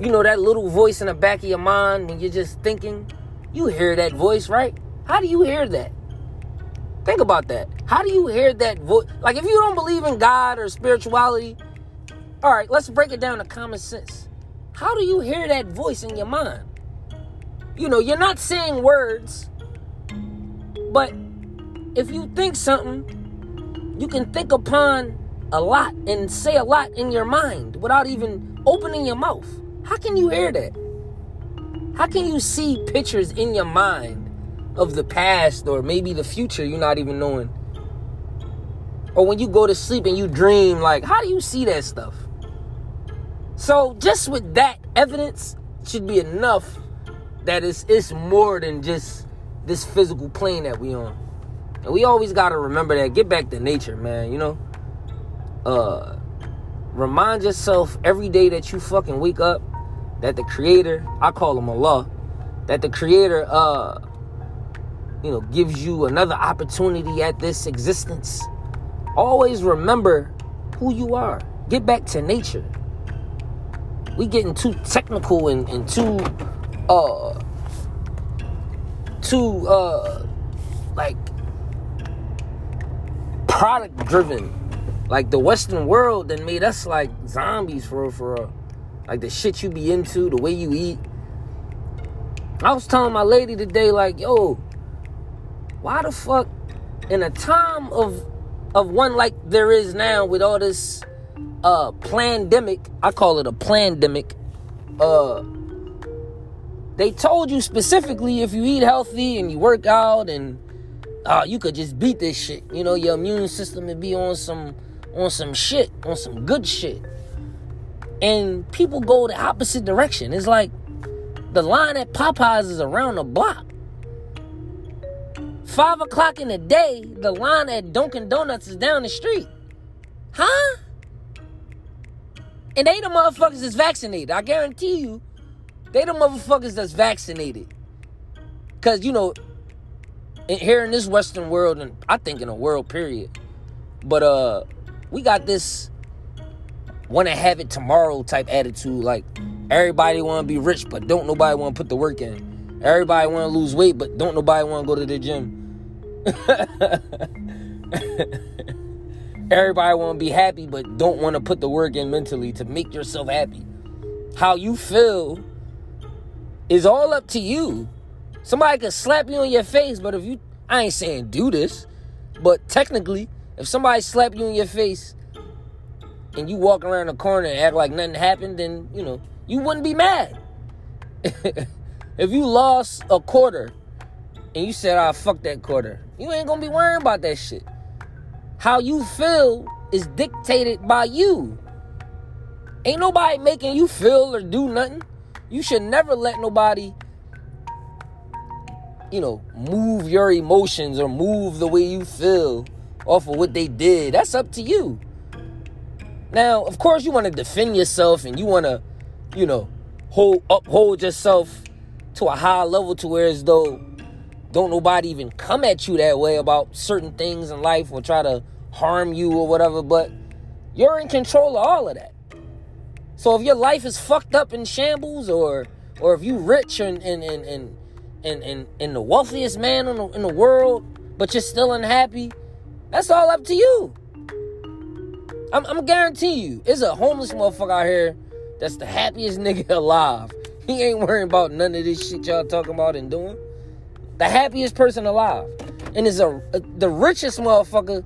you 0.00 0.10
know 0.10 0.22
that 0.22 0.40
little 0.40 0.68
voice 0.68 1.00
in 1.00 1.06
the 1.06 1.14
back 1.14 1.40
of 1.40 1.48
your 1.48 1.58
mind 1.58 2.08
when 2.08 2.20
you're 2.20 2.32
just 2.32 2.60
thinking? 2.62 3.10
You 3.52 3.66
hear 3.66 3.94
that 3.96 4.12
voice, 4.12 4.48
right? 4.48 4.76
How 5.04 5.20
do 5.20 5.26
you 5.26 5.42
hear 5.42 5.68
that? 5.68 5.92
Think 7.04 7.20
about 7.20 7.48
that. 7.48 7.68
How 7.86 8.02
do 8.02 8.12
you 8.12 8.28
hear 8.28 8.54
that 8.54 8.78
voice? 8.78 9.06
Like, 9.20 9.36
if 9.36 9.44
you 9.44 9.50
don't 9.50 9.74
believe 9.74 10.04
in 10.04 10.18
God 10.18 10.58
or 10.58 10.68
spirituality, 10.68 11.56
all 12.42 12.54
right, 12.54 12.70
let's 12.70 12.88
break 12.88 13.12
it 13.12 13.20
down 13.20 13.38
to 13.38 13.44
common 13.44 13.78
sense. 13.78 14.28
How 14.72 14.94
do 14.94 15.04
you 15.04 15.20
hear 15.20 15.46
that 15.48 15.66
voice 15.66 16.02
in 16.02 16.16
your 16.16 16.26
mind? 16.26 16.62
You 17.76 17.88
know, 17.88 17.98
you're 17.98 18.18
not 18.18 18.38
saying 18.38 18.82
words, 18.82 19.50
but 20.92 21.12
if 21.94 22.10
you 22.10 22.30
think 22.34 22.56
something, 22.56 23.96
you 23.98 24.08
can 24.08 24.32
think 24.32 24.52
upon 24.52 25.18
a 25.52 25.60
lot 25.60 25.94
and 26.06 26.30
say 26.30 26.56
a 26.56 26.64
lot 26.64 26.90
in 26.92 27.12
your 27.12 27.24
mind 27.24 27.76
without 27.76 28.06
even 28.06 28.60
opening 28.66 29.06
your 29.06 29.16
mouth. 29.16 29.46
How 29.84 29.96
can 29.96 30.16
you 30.16 30.28
hear 30.28 30.52
that? 30.52 30.72
How 31.96 32.06
can 32.06 32.26
you 32.26 32.40
see 32.40 32.82
pictures 32.86 33.32
in 33.32 33.54
your 33.54 33.64
mind 33.64 34.30
of 34.76 34.94
the 34.94 35.04
past 35.04 35.66
or 35.66 35.82
maybe 35.82 36.12
the 36.12 36.24
future 36.24 36.64
you're 36.64 36.78
not 36.78 36.98
even 36.98 37.18
knowing? 37.18 37.50
Or 39.14 39.26
when 39.26 39.38
you 39.38 39.48
go 39.48 39.66
to 39.66 39.74
sleep 39.74 40.06
and 40.06 40.16
you 40.16 40.26
dream, 40.26 40.80
like, 40.80 41.04
how 41.04 41.20
do 41.20 41.28
you 41.28 41.40
see 41.40 41.64
that 41.66 41.84
stuff? 41.84 42.14
So, 43.56 43.94
just 43.98 44.28
with 44.28 44.54
that 44.54 44.78
evidence 44.96 45.56
should 45.86 46.06
be 46.06 46.18
enough 46.18 46.78
that 47.44 47.62
it's, 47.62 47.84
it's 47.88 48.12
more 48.12 48.58
than 48.58 48.82
just 48.82 49.26
this 49.66 49.84
physical 49.84 50.30
plane 50.30 50.62
that 50.62 50.78
we 50.78 50.94
on. 50.94 51.16
And 51.84 51.92
we 51.92 52.04
always 52.04 52.32
got 52.32 52.50
to 52.50 52.58
remember 52.58 52.96
that. 52.96 53.14
Get 53.14 53.28
back 53.28 53.50
to 53.50 53.60
nature, 53.60 53.96
man, 53.96 54.32
you 54.32 54.38
know? 54.38 54.58
Uh, 55.66 56.16
remind 56.92 57.42
yourself 57.42 57.98
every 58.04 58.28
day 58.28 58.48
that 58.48 58.72
you 58.72 58.80
fucking 58.80 59.20
wake 59.20 59.40
up 59.40 59.60
that 60.22 60.36
the 60.36 60.44
creator, 60.44 61.04
I 61.20 61.32
call 61.32 61.58
him 61.58 61.68
Allah, 61.68 62.08
that 62.66 62.80
the 62.80 62.88
creator 62.88 63.44
uh 63.48 64.00
you 65.22 65.30
know 65.30 65.40
gives 65.40 65.84
you 65.84 66.06
another 66.06 66.34
opportunity 66.34 67.22
at 67.22 67.38
this 67.38 67.66
existence. 67.66 68.42
Always 69.16 69.62
remember 69.62 70.32
who 70.78 70.94
you 70.94 71.14
are. 71.14 71.40
Get 71.68 71.84
back 71.84 72.06
to 72.06 72.22
nature. 72.22 72.64
We 74.16 74.26
getting 74.26 74.54
too 74.54 74.74
technical 74.84 75.48
and, 75.48 75.68
and 75.68 75.88
too 75.88 76.18
uh 76.88 77.40
too 79.20 79.68
uh 79.68 80.26
like 80.94 81.16
product 83.48 83.96
driven. 84.06 84.58
Like 85.08 85.30
the 85.30 85.38
Western 85.38 85.86
world 85.88 86.28
that 86.28 86.42
made 86.44 86.62
us 86.62 86.86
like 86.86 87.10
zombies 87.26 87.84
for 87.84 88.10
for 88.10 88.34
real 88.34 88.61
like 89.06 89.20
the 89.20 89.30
shit 89.30 89.62
you 89.62 89.70
be 89.70 89.92
into, 89.92 90.30
the 90.30 90.36
way 90.36 90.52
you 90.52 90.72
eat. 90.72 90.98
I 92.62 92.72
was 92.72 92.86
telling 92.86 93.12
my 93.12 93.22
lady 93.22 93.56
today, 93.56 93.90
like, 93.90 94.20
yo, 94.20 94.54
why 95.80 96.02
the 96.02 96.12
fuck 96.12 96.48
in 97.10 97.22
a 97.22 97.30
time 97.30 97.92
of 97.92 98.24
of 98.74 98.88
one 98.88 99.16
like 99.16 99.34
there 99.44 99.70
is 99.70 99.94
now 99.94 100.24
with 100.24 100.40
all 100.40 100.58
this 100.58 101.02
uh 101.64 101.92
pandemic, 101.92 102.80
I 103.02 103.10
call 103.10 103.38
it 103.40 103.46
a 103.46 103.52
pandemic, 103.52 104.34
uh 105.00 105.42
they 106.96 107.10
told 107.10 107.50
you 107.50 107.60
specifically 107.60 108.42
if 108.42 108.52
you 108.52 108.64
eat 108.64 108.82
healthy 108.82 109.38
and 109.38 109.50
you 109.50 109.58
work 109.58 109.84
out 109.86 110.30
and 110.30 110.58
uh 111.26 111.42
you 111.46 111.58
could 111.58 111.74
just 111.74 111.98
beat 111.98 112.20
this 112.20 112.36
shit. 112.38 112.62
You 112.72 112.84
know, 112.84 112.94
your 112.94 113.14
immune 113.14 113.48
system 113.48 113.86
would 113.86 114.00
be 114.00 114.14
on 114.14 114.36
some 114.36 114.76
on 115.14 115.30
some 115.30 115.52
shit, 115.52 115.90
on 116.04 116.16
some 116.16 116.46
good 116.46 116.66
shit 116.66 117.02
and 118.22 118.70
people 118.70 119.00
go 119.00 119.26
the 119.26 119.38
opposite 119.38 119.84
direction. 119.84 120.32
It's 120.32 120.46
like 120.46 120.70
the 121.52 121.62
line 121.62 121.96
at 121.96 122.12
Popeyes 122.12 122.70
is 122.70 122.80
around 122.80 123.16
the 123.16 123.24
block. 123.24 123.66
Five 125.66 126.00
o'clock 126.00 126.38
in 126.38 126.48
the 126.48 126.58
day, 126.58 127.04
the 127.04 127.32
line 127.32 127.68
at 127.68 127.92
Dunkin' 127.92 128.28
Donuts 128.28 128.68
is 128.68 128.76
down 128.76 129.02
the 129.02 129.08
street. 129.08 129.48
Huh? 130.32 130.76
And 132.76 132.86
they 132.86 133.00
the 133.00 133.08
motherfuckers 133.08 133.60
that's 133.60 133.74
vaccinated. 133.74 134.30
I 134.30 134.42
guarantee 134.42 135.00
you, 135.00 135.20
they 135.90 136.04
the 136.04 136.12
motherfuckers 136.12 136.74
that's 136.74 136.92
vaccinated. 136.92 137.74
Cause 138.80 139.04
you 139.04 139.12
know, 139.12 139.34
here 140.48 140.84
in 140.84 140.90
this 140.90 141.06
Western 141.06 141.50
world, 141.50 141.78
and 141.78 141.96
I 142.08 142.18
think 142.18 142.40
in 142.40 142.48
a 142.48 142.54
world 142.54 142.88
period, 142.88 143.38
but 144.04 144.22
uh, 144.22 144.64
we 145.10 145.22
got 145.22 145.46
this 145.46 145.90
want 147.12 147.28
to 147.28 147.36
have 147.36 147.60
it 147.60 147.68
tomorrow 147.68 148.22
type 148.22 148.48
attitude. 148.50 149.04
Like 149.04 149.26
everybody 149.70 150.22
want 150.22 150.48
to 150.48 150.48
be 150.48 150.56
rich, 150.58 150.88
but 150.88 151.06
don't 151.06 151.26
nobody 151.26 151.54
want 151.54 151.76
to 151.76 151.80
put 151.80 151.90
the 151.90 151.96
work 151.96 152.22
in. 152.22 152.80
Everybody 152.82 153.28
want 153.28 153.52
to 153.52 153.58
lose 153.58 153.76
weight, 153.76 153.98
but 153.98 154.18
don't 154.18 154.34
nobody 154.34 154.66
want 154.66 154.84
to 154.84 154.88
go 154.88 154.94
to 154.96 155.06
the 155.06 155.18
gym. 155.18 155.58
everybody 159.50 159.94
want 159.94 160.18
to 160.18 160.24
be 160.24 160.30
happy, 160.30 160.66
but 160.66 160.96
don't 160.96 161.18
want 161.18 161.34
to 161.34 161.40
put 161.40 161.60
the 161.60 161.68
work 161.68 161.94
in 161.94 162.10
mentally 162.10 162.52
to 162.52 162.64
make 162.64 162.94
yourself 162.94 163.28
happy. 163.28 163.64
How 164.36 164.56
you 164.56 164.76
feel 164.76 165.38
is 166.68 166.86
all 166.86 167.12
up 167.12 167.26
to 167.28 167.38
you. 167.38 167.88
Somebody 168.42 168.78
could 168.78 168.92
slap 168.92 169.28
you 169.28 169.36
on 169.36 169.50
your 169.50 169.62
face, 169.62 170.00
but 170.00 170.14
if 170.14 170.24
you, 170.24 170.40
I 170.68 170.84
ain't 170.84 170.94
saying 170.94 171.28
do 171.28 171.50
this, 171.50 171.86
but 172.40 172.66
technically, 172.68 173.28
if 173.58 173.68
somebody 173.68 174.00
slap 174.00 174.34
you 174.34 174.46
in 174.46 174.54
your 174.54 174.66
face 174.66 175.14
and 176.36 176.48
you 176.48 176.56
walk 176.56 176.84
around 176.84 177.06
the 177.06 177.14
corner 177.14 177.48
and 177.48 177.58
act 177.58 177.74
like 177.74 177.90
nothing 177.90 178.14
happened, 178.14 178.58
then 178.58 178.88
you 178.94 179.02
know 179.02 179.20
you 179.46 179.60
wouldn't 179.60 179.84
be 179.84 179.94
mad. 179.94 180.38
if 181.24 182.30
you 182.30 182.46
lost 182.46 183.04
a 183.10 183.20
quarter 183.20 183.70
and 184.54 184.66
you 184.66 184.72
said, 184.72 184.98
"I 184.98 185.08
oh, 185.08 185.12
fuck 185.12 185.42
that 185.42 185.62
quarter," 185.62 186.04
you 186.18 186.30
ain't 186.32 186.46
gonna 186.46 186.60
be 186.60 186.68
worrying 186.68 187.00
about 187.00 187.22
that 187.22 187.38
shit. 187.38 187.64
How 188.58 188.78
you 188.78 189.04
feel 189.04 189.66
is 189.92 190.06
dictated 190.08 190.86
by 190.86 191.04
you. 191.04 191.58
Ain't 192.84 193.00
nobody 193.00 193.38
making 193.38 193.76
you 193.76 193.86
feel 193.86 194.34
or 194.34 194.40
do 194.40 194.68
nothing. 194.68 195.02
You 195.50 195.62
should 195.62 195.82
never 195.82 196.14
let 196.14 196.40
nobody, 196.40 196.92
you 199.12 199.20
know, 199.20 199.42
move 199.54 200.08
your 200.08 200.32
emotions 200.32 200.98
or 200.98 201.08
move 201.08 201.58
the 201.58 201.68
way 201.68 201.82
you 201.82 202.04
feel 202.04 202.64
off 203.04 203.28
of 203.28 203.36
what 203.36 203.52
they 203.52 203.68
did. 203.68 204.14
That's 204.14 204.34
up 204.34 204.50
to 204.52 204.62
you. 204.62 204.98
Now, 206.32 206.64
of 206.64 206.78
course, 206.78 207.04
you 207.04 207.12
want 207.12 207.26
to 207.26 207.32
defend 207.32 207.76
yourself 207.76 208.24
and 208.24 208.38
you 208.38 208.46
want 208.46 208.66
to, 208.66 208.82
you 209.36 209.46
know, 209.46 209.68
hold 210.10 210.42
uphold 210.50 211.02
yourself 211.02 211.62
to 212.14 212.26
a 212.26 212.36
high 212.36 212.64
level 212.64 212.94
to 212.96 213.08
where 213.08 213.26
as 213.26 213.44
though 213.44 213.78
don't 214.52 214.70
nobody 214.70 215.08
even 215.10 215.30
come 215.32 215.64
at 215.64 215.88
you 215.88 215.96
that 215.98 216.18
way 216.18 216.36
about 216.36 216.76
certain 216.76 217.12
things 217.14 217.50
in 217.50 217.62
life 217.62 217.92
or 217.92 218.02
try 218.02 218.22
to 218.22 218.42
harm 218.72 219.14
you 219.14 219.32
or 219.32 219.46
whatever. 219.48 219.82
But 219.82 220.10
You're 220.74 220.98
in 221.00 221.08
control 221.08 221.58
of 221.58 221.66
all 221.66 221.88
of 221.88 221.96
that. 221.96 222.12
So 223.16 223.36
if 223.36 223.42
your 223.42 223.54
life 223.54 223.84
is 223.84 224.00
fucked 224.00 224.34
up 224.34 224.52
in 224.52 224.64
shambles, 224.64 225.28
or 225.28 225.66
or 226.00 226.14
if 226.14 226.22
you 226.24 226.38
rich 226.38 226.80
and 226.80 227.02
and 227.02 227.22
and 227.22 227.44
and 227.44 227.76
and, 228.24 228.42
and, 228.42 228.66
and 228.80 228.96
the 228.96 229.00
wealthiest 229.02 229.58
man 229.58 229.88
in 229.88 229.96
the, 229.96 230.08
in 230.10 230.22
the 230.22 230.32
world, 230.32 230.86
but 231.18 231.34
you're 231.34 231.40
still 231.40 231.72
unhappy, 231.72 232.32
that's 232.90 233.10
all 233.10 233.30
up 233.30 233.44
to 233.44 233.54
you. 233.54 233.92
I'm, 235.52 235.66
I'm 235.66 235.84
guarantee 235.84 236.34
you, 236.34 236.62
it's 236.64 236.80
a 236.80 236.94
homeless 236.94 237.32
motherfucker 237.32 237.82
out 237.82 237.86
here 237.86 238.16
that's 238.58 238.78
the 238.78 238.86
happiest 238.86 239.38
nigga 239.40 239.68
alive. 239.70 240.32
He 240.66 240.82
ain't 240.82 241.00
worrying 241.00 241.28
about 241.28 241.52
none 241.52 241.74
of 241.74 241.84
this 241.84 242.08
shit 242.08 242.26
y'all 242.26 242.44
talking 242.44 242.72
about 242.72 242.96
and 242.96 243.10
doing. 243.10 243.36
The 244.16 244.28
happiest 244.28 244.74
person 244.74 245.04
alive. 245.04 245.46
And 245.94 246.06
is 246.06 246.20
a, 246.20 246.40
a 246.54 246.60
the 246.78 246.88
richest 246.88 247.38
motherfucker, 247.38 248.02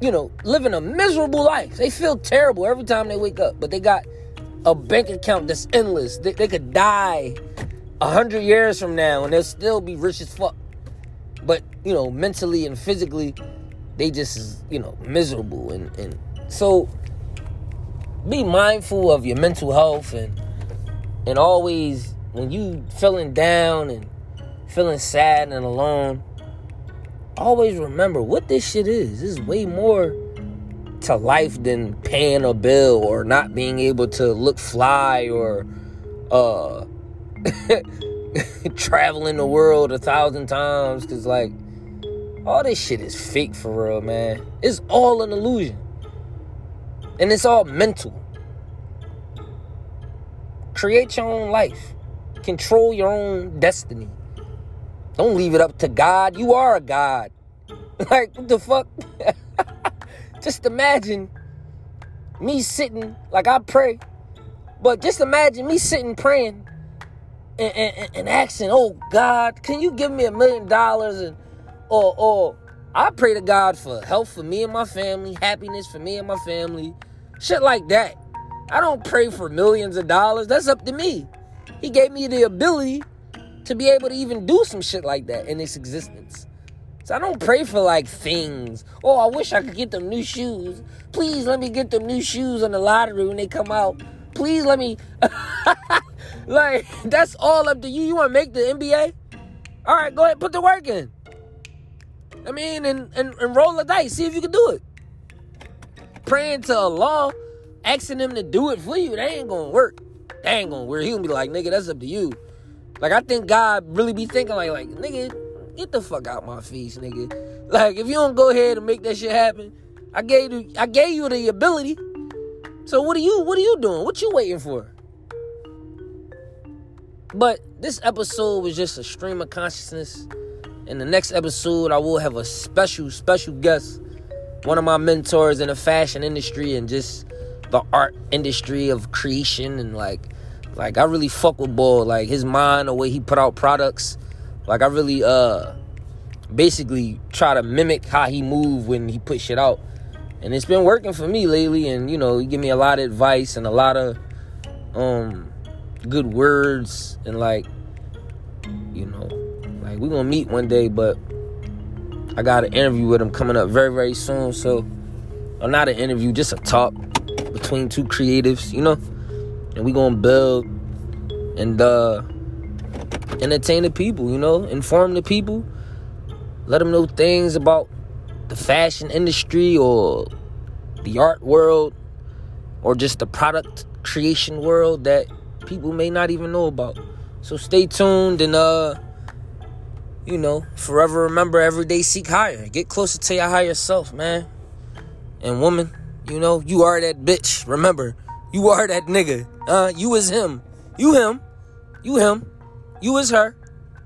you 0.00 0.10
know, 0.10 0.32
living 0.42 0.74
a 0.74 0.80
miserable 0.80 1.44
life. 1.44 1.76
They 1.76 1.90
feel 1.90 2.16
terrible 2.16 2.66
every 2.66 2.84
time 2.84 3.06
they 3.06 3.16
wake 3.16 3.38
up, 3.38 3.60
but 3.60 3.70
they 3.70 3.78
got 3.78 4.04
a 4.64 4.74
bank 4.74 5.10
account 5.10 5.46
that's 5.46 5.68
endless. 5.72 6.18
They, 6.18 6.32
they 6.32 6.48
could 6.48 6.72
die 6.72 7.36
a 8.00 8.10
hundred 8.10 8.40
years 8.40 8.80
from 8.80 8.96
now 8.96 9.22
and 9.22 9.32
they'll 9.32 9.44
still 9.44 9.80
be 9.80 9.94
rich 9.94 10.20
as 10.20 10.34
fuck. 10.34 10.56
But, 11.44 11.62
you 11.84 11.92
know, 11.92 12.10
mentally 12.10 12.66
and 12.66 12.76
physically, 12.76 13.32
they 13.96 14.10
just, 14.10 14.62
you 14.70 14.78
know, 14.78 14.96
miserable. 15.02 15.72
And, 15.72 15.96
and 15.98 16.18
so 16.48 16.88
be 18.28 18.44
mindful 18.44 19.10
of 19.10 19.24
your 19.24 19.36
mental 19.36 19.72
health 19.72 20.12
and 20.12 20.40
and 21.26 21.38
always 21.38 22.14
when 22.32 22.50
you 22.50 22.84
feeling 22.98 23.32
down 23.32 23.90
and 23.90 24.06
feeling 24.68 24.98
sad 24.98 25.52
and 25.52 25.64
alone, 25.64 26.22
always 27.36 27.78
remember 27.78 28.22
what 28.22 28.46
this 28.48 28.68
shit 28.68 28.86
is. 28.86 29.20
This 29.20 29.30
is 29.30 29.40
way 29.40 29.66
more 29.66 30.14
to 31.02 31.16
life 31.16 31.62
than 31.62 31.94
paying 32.02 32.44
a 32.44 32.54
bill 32.54 33.02
or 33.02 33.24
not 33.24 33.54
being 33.54 33.78
able 33.78 34.08
to 34.08 34.32
look 34.32 34.58
fly 34.58 35.28
or 35.28 35.66
uh 36.30 36.84
traveling 38.76 39.36
the 39.36 39.46
world 39.46 39.92
a 39.92 39.98
thousand 39.98 40.46
times 40.46 41.02
because 41.02 41.26
like 41.26 41.52
all 42.46 42.62
this 42.62 42.80
shit 42.80 43.00
is 43.00 43.14
fake 43.32 43.54
for 43.54 43.88
real 43.88 44.00
man. 44.00 44.40
It's 44.62 44.80
all 44.88 45.22
an 45.22 45.32
illusion. 45.32 45.78
And 47.18 47.32
it's 47.32 47.44
all 47.44 47.64
mental. 47.64 48.22
Create 50.74 51.16
your 51.16 51.26
own 51.26 51.50
life. 51.50 51.94
Control 52.42 52.92
your 52.92 53.08
own 53.08 53.58
destiny. 53.58 54.08
Don't 55.16 55.36
leave 55.36 55.54
it 55.54 55.60
up 55.60 55.78
to 55.78 55.88
god. 55.88 56.38
You 56.38 56.54
are 56.54 56.76
a 56.76 56.80
god. 56.80 57.32
Like 58.10 58.36
what 58.36 58.46
the 58.46 58.58
fuck? 58.58 58.86
Just 60.42 60.66
imagine 60.66 61.30
me 62.40 62.60
sitting 62.60 63.16
like 63.32 63.48
i 63.48 63.58
pray. 63.58 63.98
But 64.82 65.00
just 65.00 65.22
imagine 65.22 65.66
me 65.66 65.78
sitting 65.78 66.14
praying 66.14 66.68
and, 67.58 67.74
and, 67.74 68.10
and 68.14 68.28
asking, 68.28 68.68
oh 68.70 68.98
God, 69.10 69.62
can 69.62 69.80
you 69.80 69.92
give 69.92 70.12
me 70.12 70.26
a 70.26 70.30
million 70.30 70.66
dollars 70.66 71.20
and 71.22 71.36
or 71.88 72.14
or 72.16 72.56
I 72.94 73.10
pray 73.10 73.34
to 73.34 73.40
God 73.40 73.76
for 73.76 74.00
health 74.04 74.32
for 74.32 74.42
me 74.42 74.62
and 74.62 74.72
my 74.72 74.84
family, 74.84 75.36
happiness 75.40 75.86
for 75.86 75.98
me 75.98 76.16
and 76.16 76.26
my 76.26 76.38
family, 76.46 76.94
shit 77.40 77.62
like 77.62 77.86
that. 77.88 78.16
I 78.70 78.80
don't 78.80 79.04
pray 79.04 79.30
for 79.30 79.48
millions 79.48 79.96
of 79.96 80.06
dollars. 80.06 80.46
That's 80.46 80.68
up 80.68 80.84
to 80.86 80.92
me. 80.92 81.26
He 81.80 81.90
gave 81.90 82.12
me 82.12 82.26
the 82.26 82.42
ability 82.42 83.02
to 83.64 83.74
be 83.74 83.88
able 83.88 84.08
to 84.08 84.14
even 84.14 84.46
do 84.46 84.62
some 84.64 84.80
shit 84.80 85.04
like 85.04 85.26
that 85.26 85.46
in 85.46 85.58
this 85.58 85.76
existence. 85.76 86.46
So 87.04 87.14
I 87.14 87.18
don't 87.18 87.38
pray 87.38 87.64
for 87.64 87.80
like 87.80 88.08
things. 88.08 88.84
Oh, 89.04 89.18
I 89.18 89.26
wish 89.26 89.52
I 89.52 89.62
could 89.62 89.76
get 89.76 89.90
them 89.92 90.08
new 90.08 90.24
shoes. 90.24 90.82
Please 91.12 91.46
let 91.46 91.60
me 91.60 91.68
get 91.68 91.90
them 91.90 92.06
new 92.06 92.22
shoes 92.22 92.62
on 92.62 92.72
the 92.72 92.78
lottery 92.78 93.26
when 93.26 93.36
they 93.36 93.46
come 93.46 93.70
out. 93.70 94.00
Please 94.34 94.64
let 94.64 94.78
me 94.78 94.96
Like, 96.46 96.86
that's 97.04 97.34
all 97.36 97.68
up 97.68 97.82
to 97.82 97.88
you. 97.88 98.02
You 98.02 98.16
want 98.16 98.30
to 98.30 98.32
make 98.32 98.52
the 98.52 98.60
NBA? 98.60 99.12
All 99.84 99.96
right, 99.96 100.14
go 100.14 100.24
ahead, 100.24 100.40
put 100.40 100.52
the 100.52 100.60
work 100.60 100.88
in. 100.88 101.12
I 102.46 102.52
mean, 102.52 102.84
and, 102.84 103.10
and, 103.14 103.34
and 103.34 103.56
roll 103.56 103.74
the 103.74 103.84
dice. 103.84 104.14
See 104.14 104.26
if 104.26 104.34
you 104.34 104.40
can 104.40 104.52
do 104.52 104.70
it. 104.70 104.82
Praying 106.24 106.62
to 106.62 106.76
Allah, 106.76 107.32
asking 107.84 108.20
him 108.20 108.34
to 108.34 108.42
do 108.42 108.70
it 108.70 108.80
for 108.80 108.96
you, 108.96 109.10
that 109.10 109.30
ain't 109.30 109.48
gonna 109.48 109.70
work. 109.70 109.98
That 110.42 110.52
ain't 110.52 110.70
gonna 110.70 110.84
work. 110.84 111.02
He 111.02 111.10
gonna 111.10 111.22
be 111.22 111.28
like, 111.28 111.50
nigga, 111.50 111.70
that's 111.70 111.88
up 111.88 112.00
to 112.00 112.06
you. 112.06 112.32
Like, 113.00 113.12
I 113.12 113.20
think 113.20 113.46
God 113.46 113.84
really 113.96 114.12
be 114.12 114.26
thinking 114.26 114.56
like, 114.56 114.70
like, 114.70 114.88
nigga, 114.88 115.76
get 115.76 115.92
the 115.92 116.00
fuck 116.00 116.26
out 116.26 116.46
my 116.46 116.60
face, 116.60 116.98
nigga. 116.98 117.70
Like, 117.70 117.96
if 117.96 118.06
you 118.06 118.14
don't 118.14 118.34
go 118.34 118.50
ahead 118.50 118.76
and 118.76 118.86
make 118.86 119.02
that 119.02 119.16
shit 119.16 119.30
happen, 119.30 119.72
I 120.14 120.22
gave 120.22 120.52
you, 120.52 120.72
I 120.78 120.86
gave 120.86 121.10
you 121.14 121.28
the 121.28 121.48
ability. 121.48 121.96
So 122.86 123.02
what 123.02 123.16
are 123.16 123.20
you, 123.20 123.42
what 123.42 123.58
are 123.58 123.62
you 123.62 123.76
doing? 123.80 124.04
What 124.04 124.22
you 124.22 124.30
waiting 124.32 124.60
for? 124.60 124.92
But 127.34 127.60
this 127.80 128.00
episode 128.02 128.60
was 128.60 128.76
just 128.76 128.96
a 128.98 129.04
stream 129.04 129.42
of 129.42 129.50
consciousness. 129.50 130.26
In 130.86 130.98
the 130.98 131.04
next 131.04 131.32
episode, 131.32 131.90
I 131.90 131.98
will 131.98 132.18
have 132.18 132.36
a 132.36 132.44
special, 132.44 133.10
special 133.10 133.54
guest. 133.54 134.00
One 134.62 134.78
of 134.78 134.84
my 134.84 134.98
mentors 134.98 135.58
in 135.58 135.66
the 135.66 135.74
fashion 135.74 136.22
industry 136.22 136.76
and 136.76 136.88
just 136.88 137.26
the 137.70 137.82
art 137.92 138.14
industry 138.30 138.90
of 138.90 139.10
creation 139.10 139.80
and 139.80 139.96
like 139.96 140.28
like 140.76 140.96
I 140.96 141.02
really 141.02 141.26
fuck 141.26 141.58
with 141.58 141.74
Ball. 141.74 142.04
Like 142.04 142.28
his 142.28 142.44
mind, 142.44 142.86
the 142.86 142.94
way 142.94 143.10
he 143.10 143.18
put 143.18 143.36
out 143.36 143.56
products. 143.56 144.16
Like 144.68 144.80
I 144.80 144.86
really 144.86 145.24
uh 145.24 145.72
basically 146.54 147.18
try 147.32 147.54
to 147.54 147.64
mimic 147.64 148.04
how 148.04 148.28
he 148.28 148.40
move 148.40 148.86
when 148.86 149.08
he 149.08 149.18
put 149.18 149.40
shit 149.40 149.58
out. 149.58 149.80
And 150.40 150.54
it's 150.54 150.66
been 150.66 150.84
working 150.84 151.12
for 151.12 151.26
me 151.26 151.48
lately 151.48 151.88
and 151.88 152.08
you 152.08 152.16
know, 152.16 152.38
he 152.38 152.46
give 152.46 152.60
me 152.60 152.68
a 152.68 152.76
lot 152.76 153.00
of 153.00 153.06
advice 153.06 153.56
and 153.56 153.66
a 153.66 153.72
lot 153.72 153.96
of 153.96 154.18
um 154.94 155.52
good 156.08 156.32
words 156.32 157.18
and 157.24 157.40
like 157.40 157.66
you 158.92 159.06
know 159.06 159.45
like 159.96 160.02
we're 160.02 160.14
gonna 160.14 160.28
meet 160.28 160.48
one 160.48 160.68
day 160.68 160.88
but 160.88 161.16
i 162.36 162.42
got 162.42 162.64
an 162.64 162.72
interview 162.74 163.06
with 163.06 163.22
him 163.22 163.30
coming 163.30 163.56
up 163.56 163.68
very 163.70 163.92
very 163.92 164.12
soon. 164.14 164.52
So 164.52 164.84
or 165.60 165.68
not 165.68 165.88
an 165.88 165.96
interview 165.96 166.32
just 166.32 166.52
a 166.52 166.56
talk 166.56 166.92
between 167.52 167.88
two 167.88 168.04
creatives 168.04 168.72
you 168.72 168.82
know? 168.82 168.98
And 169.74 169.84
we 169.84 169.92
gonna 169.92 170.16
build 170.16 170.66
and 171.56 171.80
uh 171.80 172.22
entertain 173.40 173.84
the 173.84 173.90
people 173.90 174.30
you 174.30 174.38
know? 174.38 174.64
Inform 174.64 175.14
the 175.14 175.22
people. 175.22 175.64
Let 176.66 176.78
them 176.78 176.90
know 176.90 177.06
things 177.06 177.56
about 177.56 177.88
the 178.48 178.56
fashion 178.56 179.10
industry 179.10 179.76
or 179.78 180.26
the 181.04 181.18
art 181.18 181.40
world 181.42 181.94
or 182.82 182.94
just 182.94 183.18
the 183.18 183.26
product 183.26 183.86
creation 184.02 184.60
world 184.60 185.04
that 185.04 185.26
people 185.64 185.92
may 185.92 186.10
not 186.10 186.30
even 186.30 186.52
know 186.52 186.66
about. 186.66 186.98
So 187.40 187.56
stay 187.56 187.86
tuned 187.86 188.42
and 188.42 188.54
uh 188.54 188.96
you 190.26 190.36
know, 190.36 190.66
forever 190.74 191.22
remember 191.22 191.60
every 191.60 191.84
day 191.84 192.02
seek 192.02 192.26
higher. 192.26 192.66
Get 192.68 192.88
closer 192.88 193.18
to 193.18 193.34
your 193.34 193.48
higher 193.48 193.74
self, 193.74 194.12
man. 194.12 194.46
And 195.40 195.60
woman, 195.60 195.94
you 196.28 196.40
know, 196.40 196.60
you 196.60 196.82
are 196.82 197.00
that 197.00 197.24
bitch. 197.24 197.66
Remember, 197.66 198.16
you 198.52 198.68
are 198.68 198.86
that 198.88 199.04
nigga. 199.04 199.46
Uh, 199.68 199.92
you 199.96 200.14
is 200.16 200.28
him. 200.28 200.62
You 200.98 201.14
him. 201.14 201.40
You 202.02 202.16
him. 202.16 202.50
You 203.00 203.16
is 203.18 203.30
her. 203.30 203.56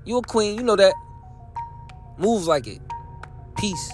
You 0.05 0.17
a 0.17 0.21
queen. 0.21 0.57
You 0.57 0.63
know 0.63 0.75
that. 0.75 0.93
Move 2.17 2.45
like 2.45 2.67
it. 2.67 2.79
Peace. 3.57 3.91